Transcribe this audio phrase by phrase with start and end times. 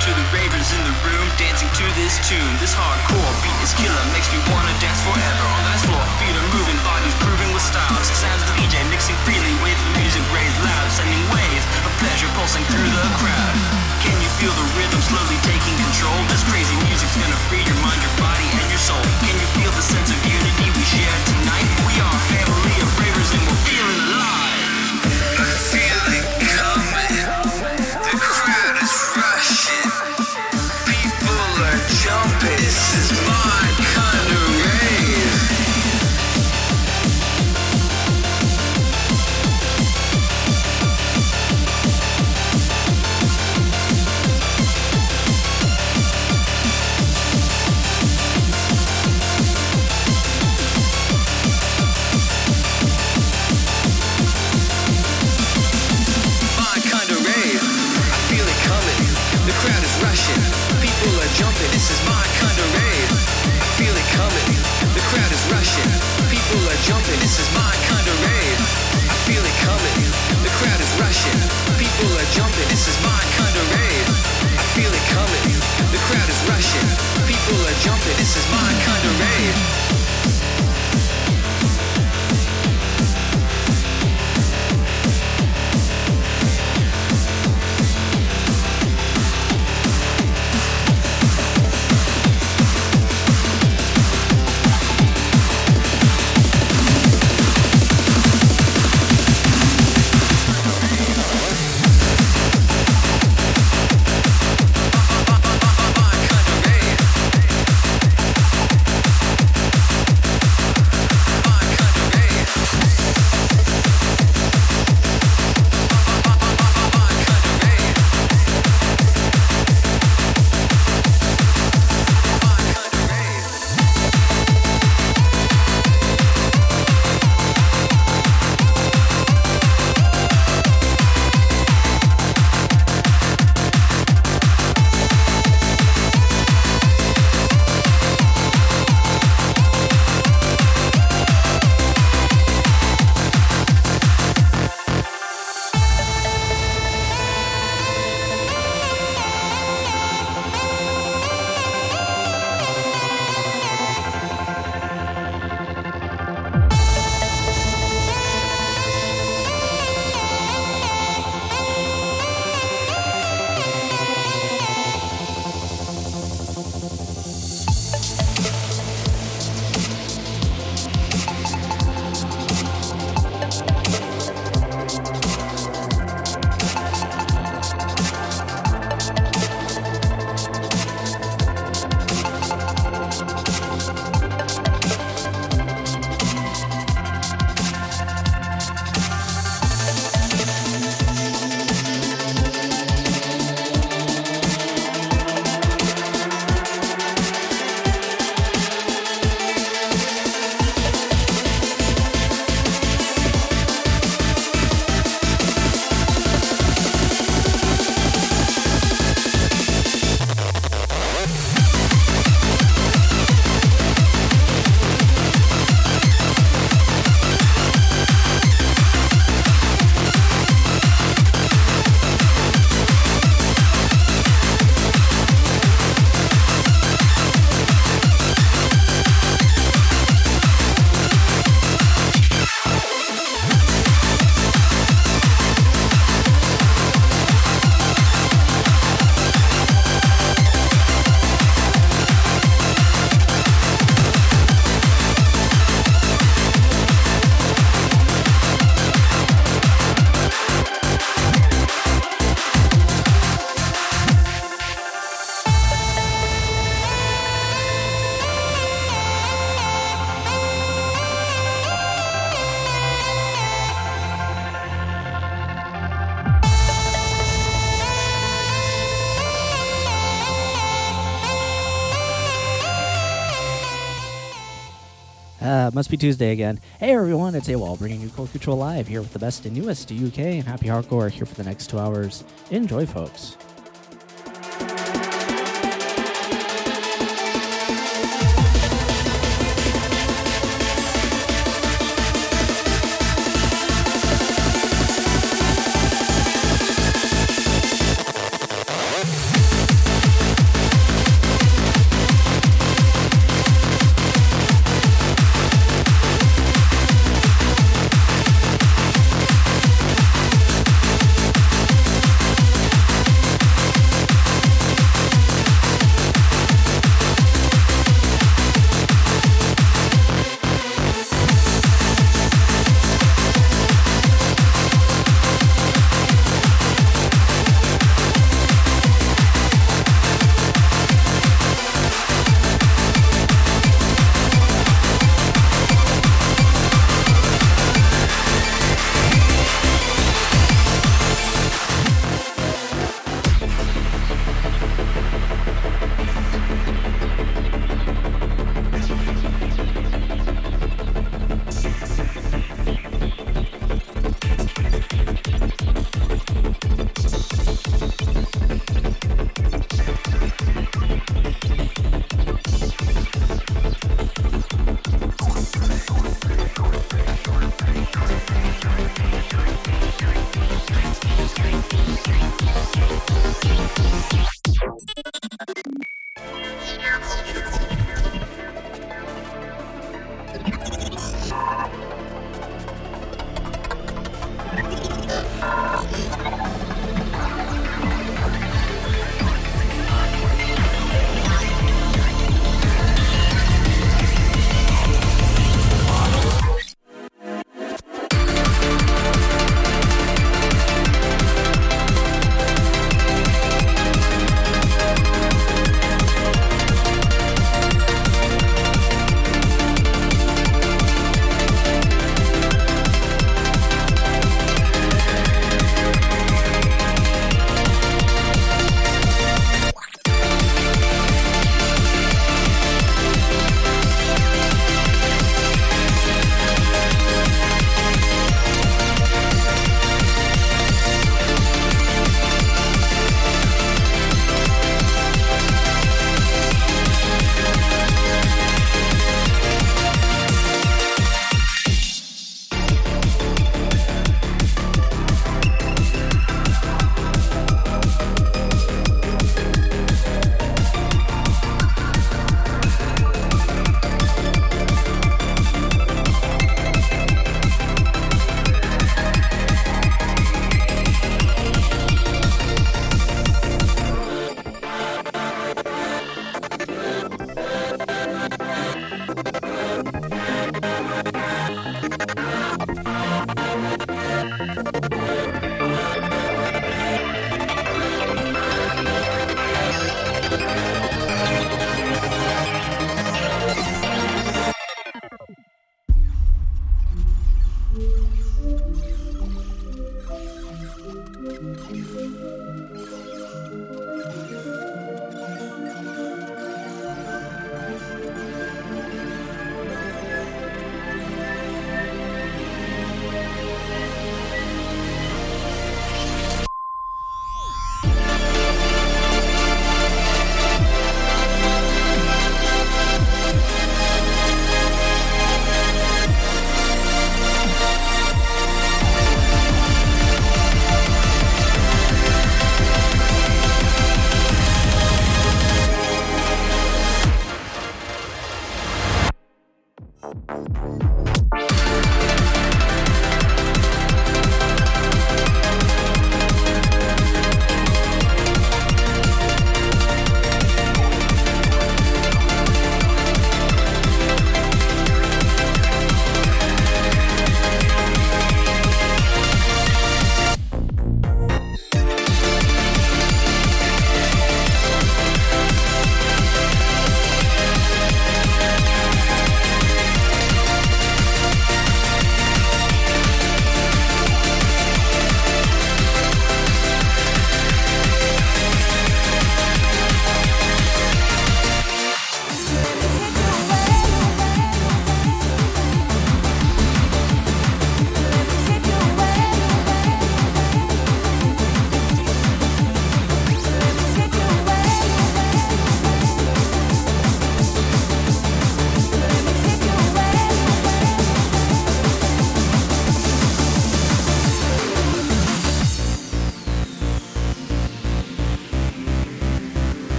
[0.00, 2.54] to the ravers in the room dancing to this tune.
[2.56, 6.00] This hardcore beat is killer, makes me wanna dance forever on the dance floor.
[6.16, 8.00] Feet are moving, bodies grooving with style.
[8.00, 12.88] Sounds the DJ mixing freely with music raised loud, sending waves of pleasure pulsing through
[12.88, 13.54] the crowd.
[14.00, 16.16] Can you feel the rhythm slowly taking control?
[16.32, 19.04] This crazy music's gonna free your mind, your body, and your soul.
[19.20, 21.29] Can you feel the sense of unity we share
[276.00, 276.58] Tuesday again.
[276.78, 279.92] Hey everyone, it's AWOL bringing you Core Control Live here with the best and newest
[279.92, 282.24] UK and happy hardcore here for the next two hours.
[282.50, 283.36] Enjoy, folks.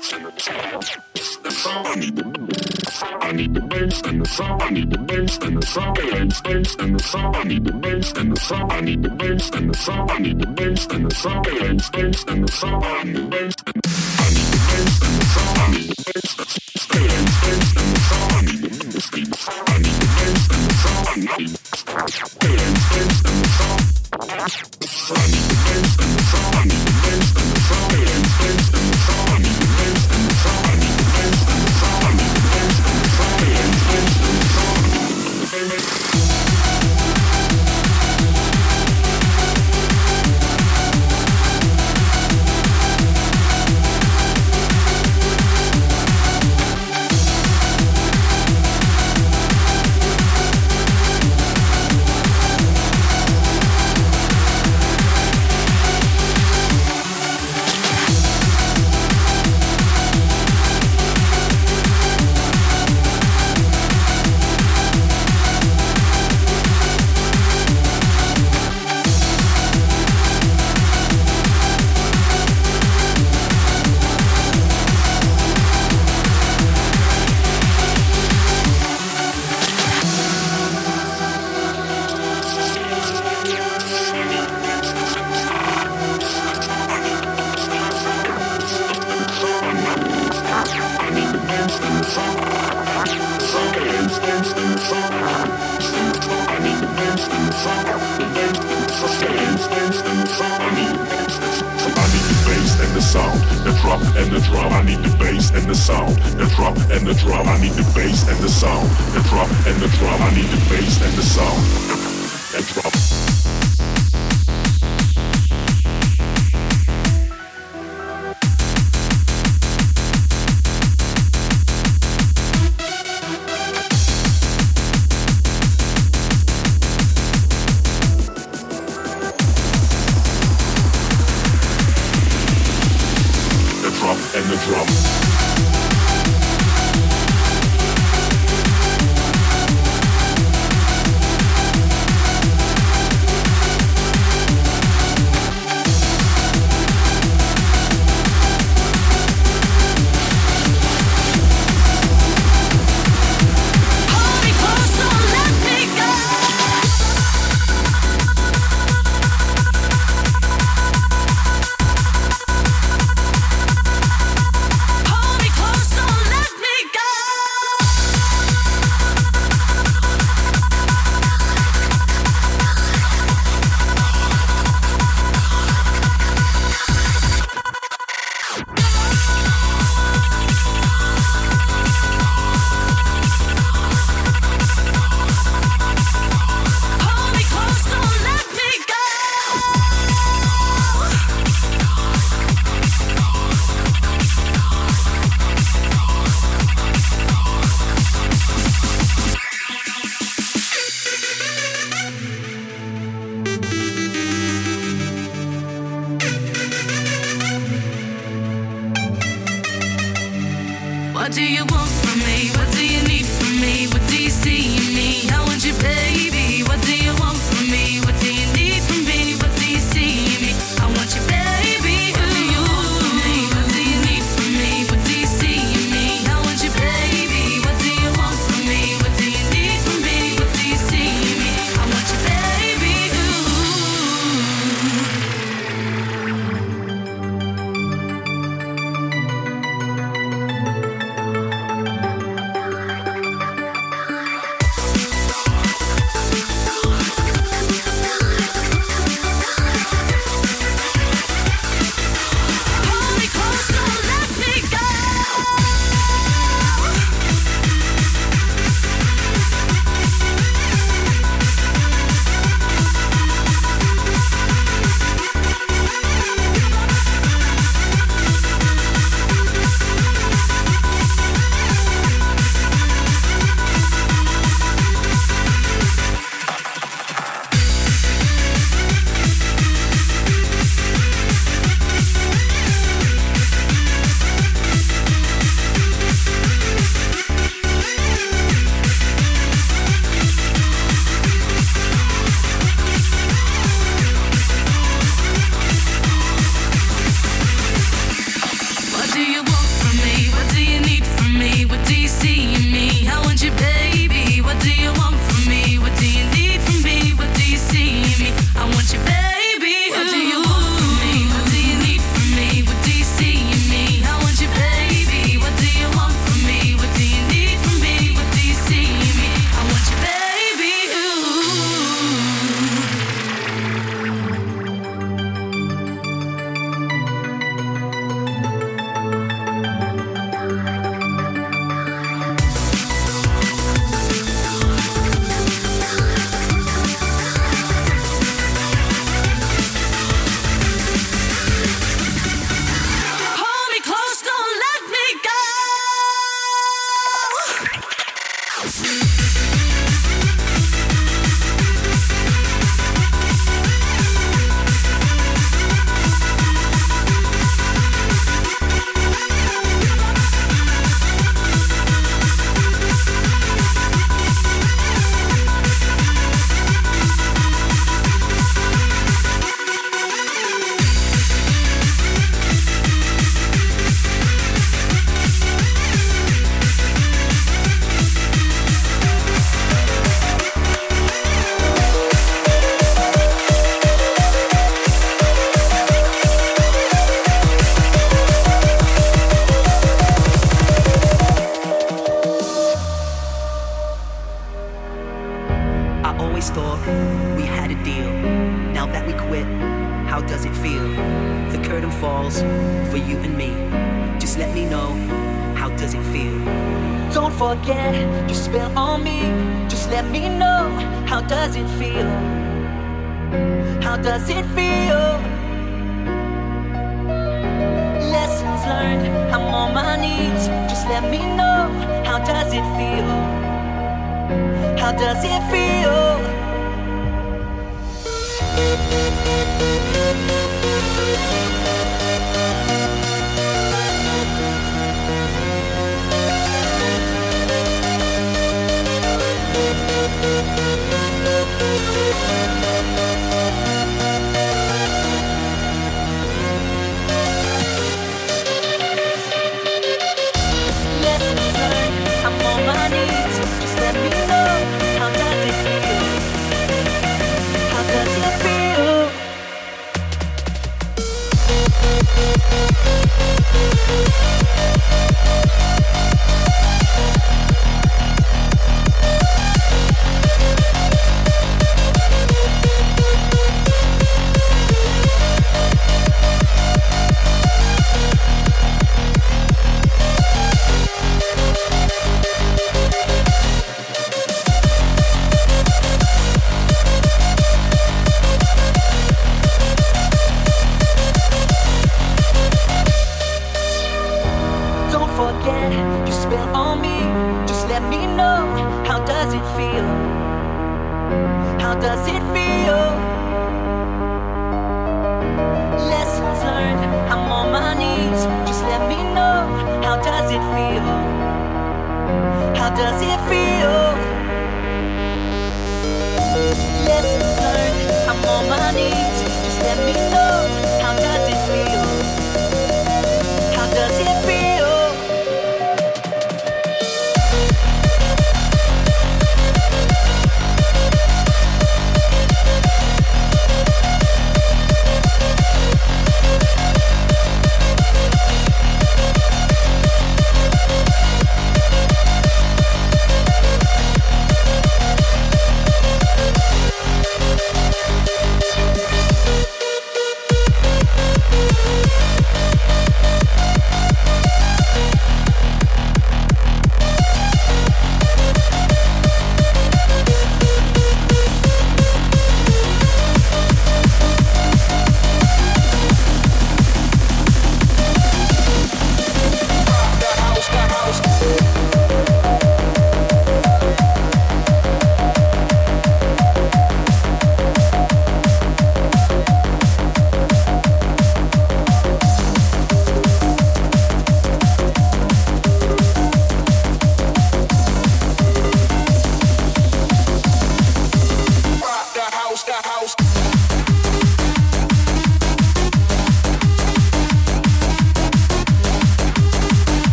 [3.32, 4.62] need the bass and the sound.
[4.62, 5.98] I need the bass and the sound.
[5.98, 7.36] It ain't space and the sound.
[7.36, 8.72] I need the bass and the sound.
[8.72, 10.12] I need the bass and the sound.
[10.12, 11.46] I need the bass and the sound.
[11.48, 12.84] It ain't space and the sound.
[12.84, 14.18] I need the bass and the sound.
[14.18, 15.58] I need the bass and the sound.
[15.58, 16.94] I need the bass and the sound.
[16.94, 18.32] It ain't space and the sound.
[18.32, 19.68] I need the bass and the sound.
[19.68, 21.08] I need the bass and the sound.
[21.08, 21.57] I need the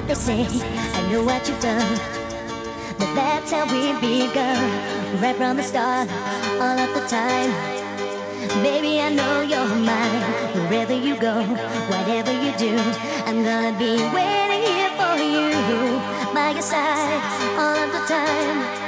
[0.00, 0.46] what they say.
[0.46, 1.98] I know what you've done.
[2.98, 5.20] But that's how we begun.
[5.20, 6.08] Right from the start,
[6.60, 7.50] all of the time.
[8.62, 10.22] Baby, I know you're mine.
[10.70, 11.42] Wherever you go,
[11.92, 12.76] whatever you do,
[13.26, 15.50] I'm gonna be waiting here for you.
[16.34, 17.20] By your side,
[17.58, 18.79] all of the time.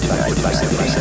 [0.00, 0.97] tonight.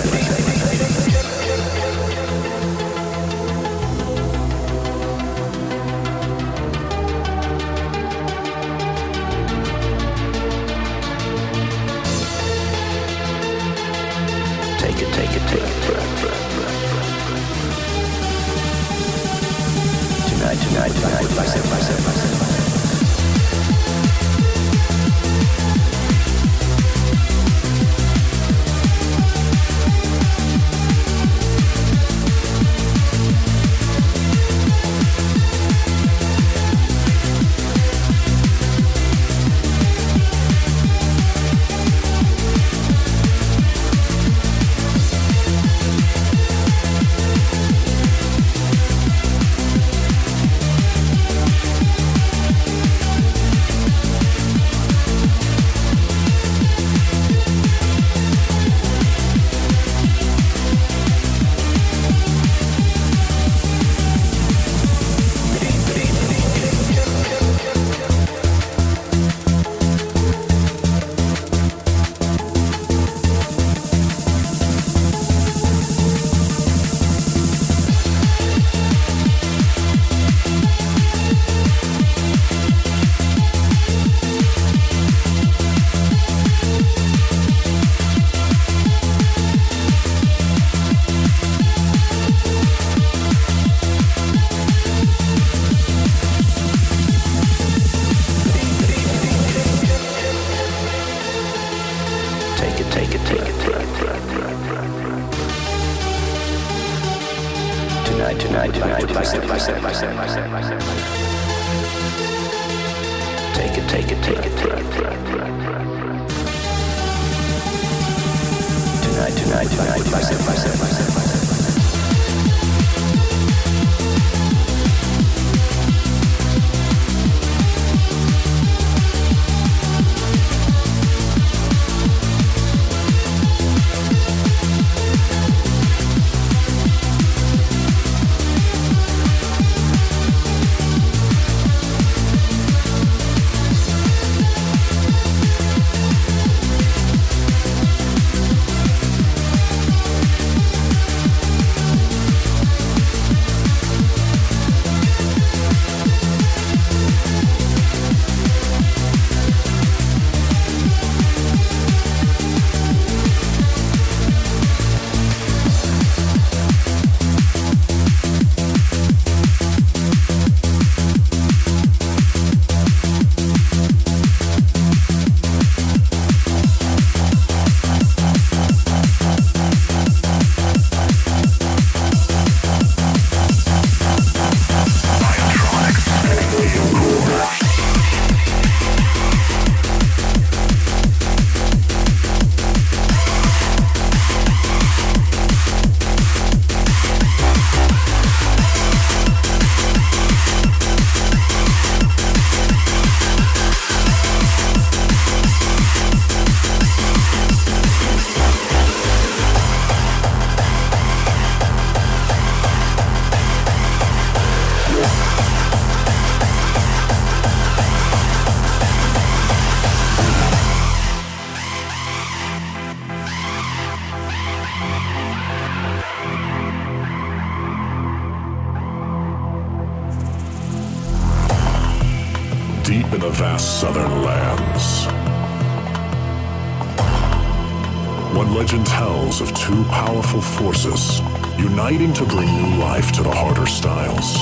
[240.47, 241.19] forces,
[241.57, 244.33] uniting to bring new life to the harder styles.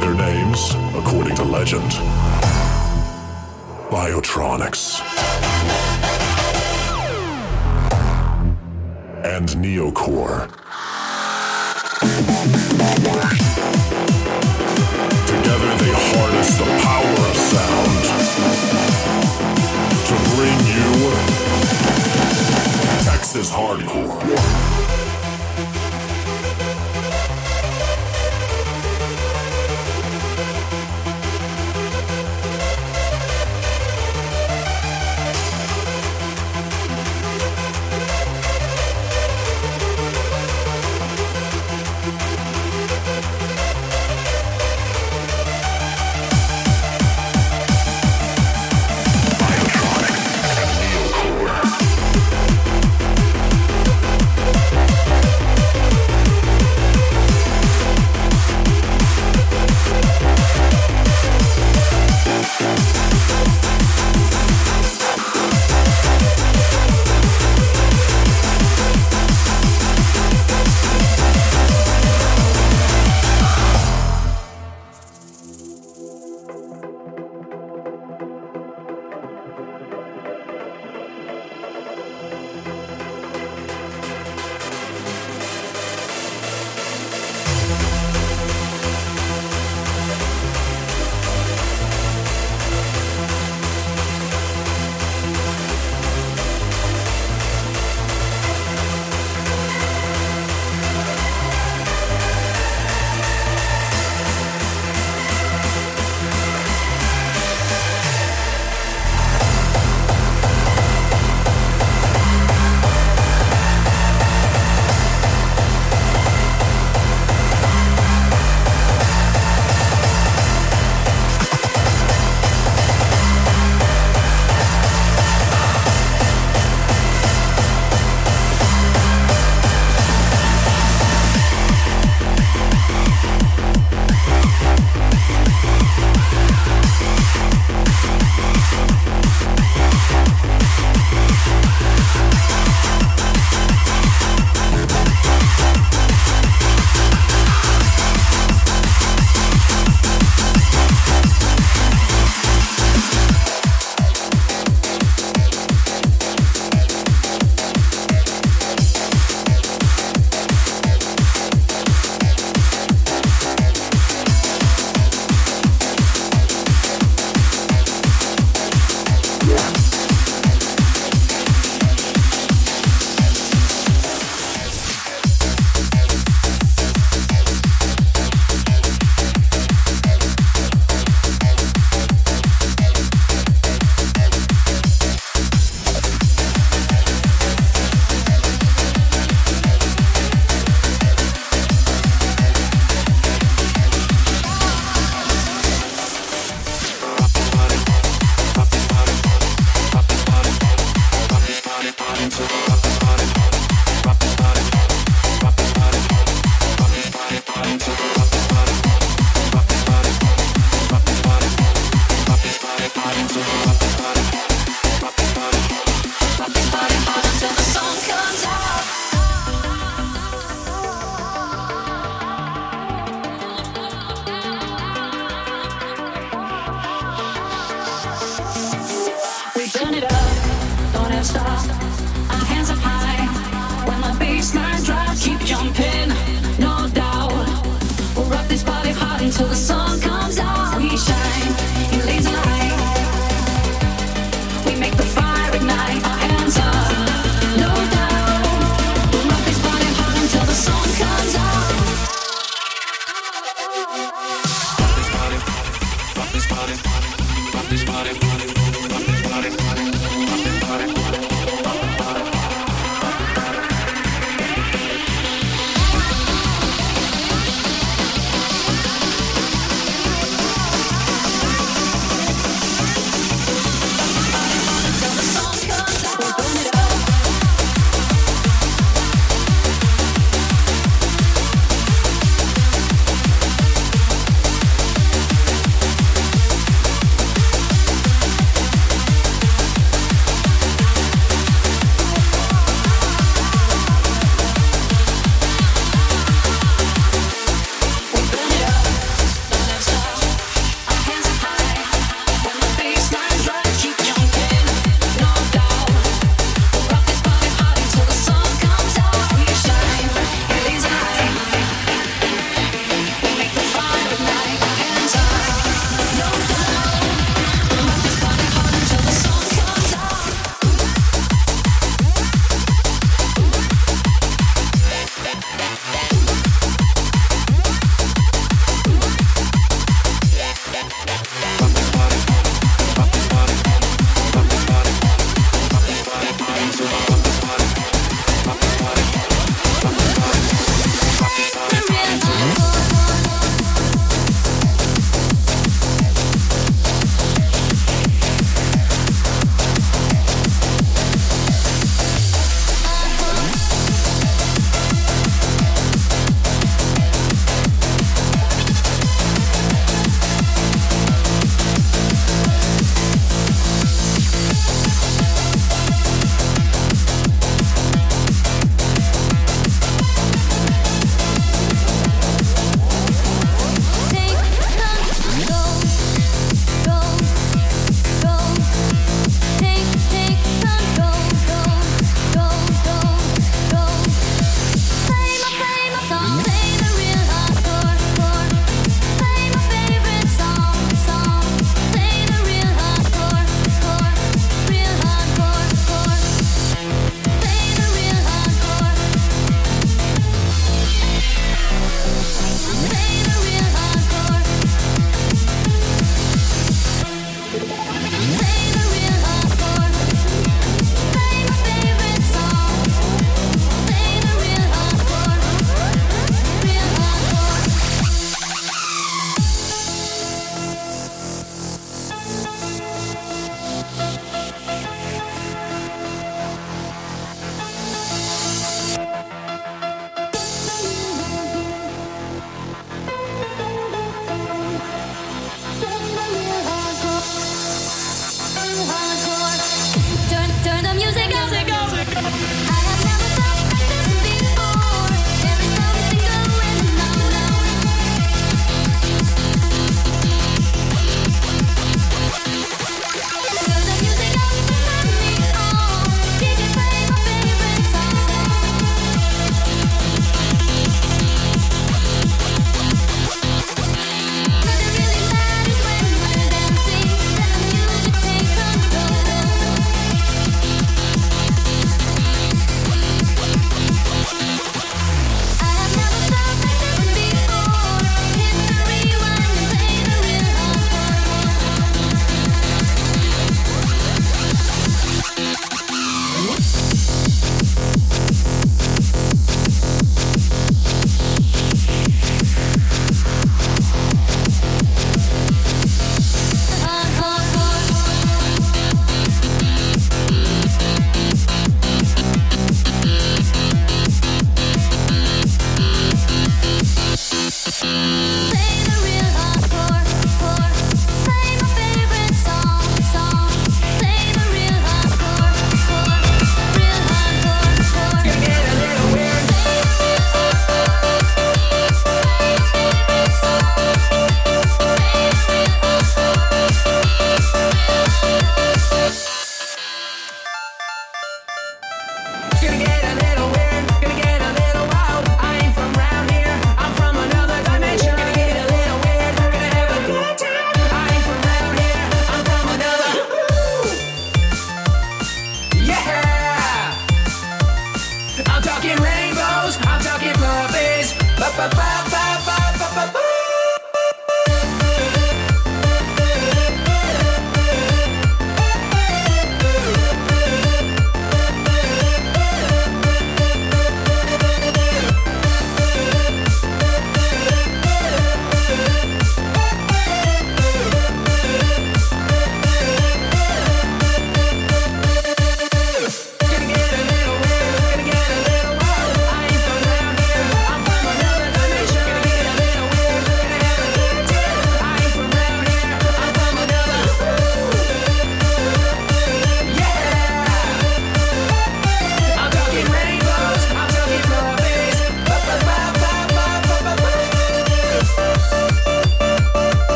[0.00, 1.90] Their names, according to legend,
[3.90, 5.00] Biotronix
[9.24, 10.48] and NeoQor.
[15.26, 18.04] Together they harness the power of sound
[20.08, 21.43] to bring you
[23.34, 25.03] this is hardcore.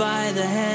[0.00, 0.69] By the hand,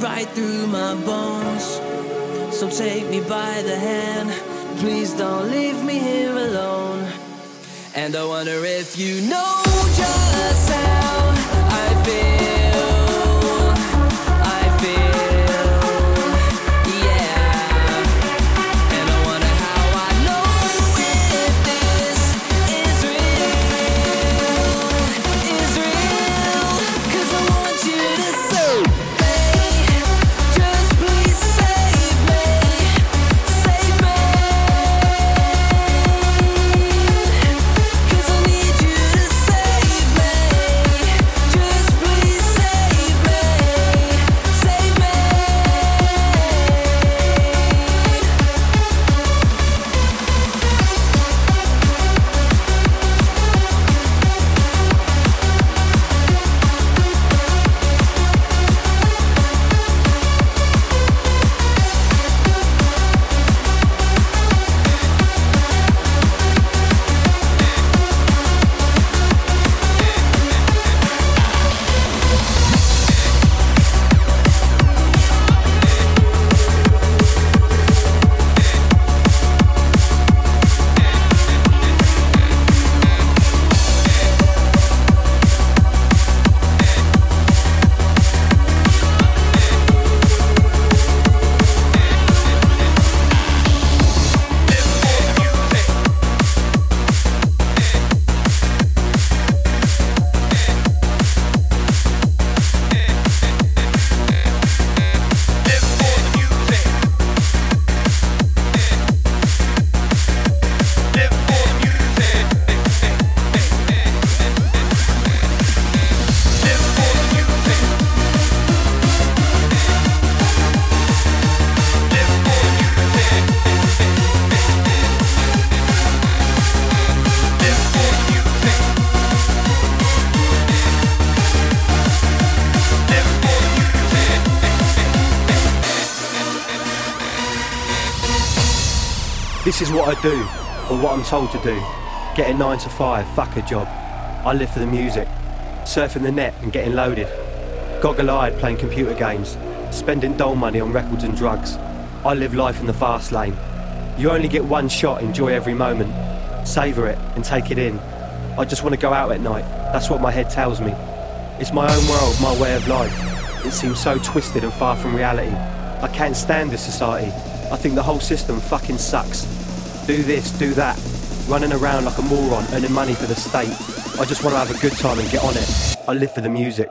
[0.00, 1.80] right through my bones.
[2.56, 4.30] So take me by the hand,
[4.78, 7.06] please don't leave me here alone.
[7.94, 9.62] And I wonder if you know
[9.96, 11.30] just how
[11.70, 12.47] I feel.
[139.78, 140.40] This is what I do,
[140.90, 141.80] or what I'm told to do.
[142.34, 143.86] Get a 9 to 5, fuck a job.
[144.44, 145.28] I live for the music,
[145.84, 147.28] surfing the net and getting loaded.
[148.02, 149.56] Goggle eyed playing computer games,
[149.92, 151.76] spending dole money on records and drugs.
[152.24, 153.56] I live life in the fast lane.
[154.18, 156.12] You only get one shot, enjoy every moment.
[156.66, 158.00] Savour it and take it in.
[158.58, 160.90] I just want to go out at night, that's what my head tells me.
[161.60, 163.64] It's my own world, my way of life.
[163.64, 165.54] It seems so twisted and far from reality.
[165.54, 167.30] I can't stand this society.
[167.70, 169.57] I think the whole system fucking sucks.
[170.08, 170.98] Do this, do that.
[171.48, 173.68] Running around like a moron, earning money for the state.
[174.18, 175.98] I just want to have a good time and get on it.
[176.08, 176.88] I live for the music.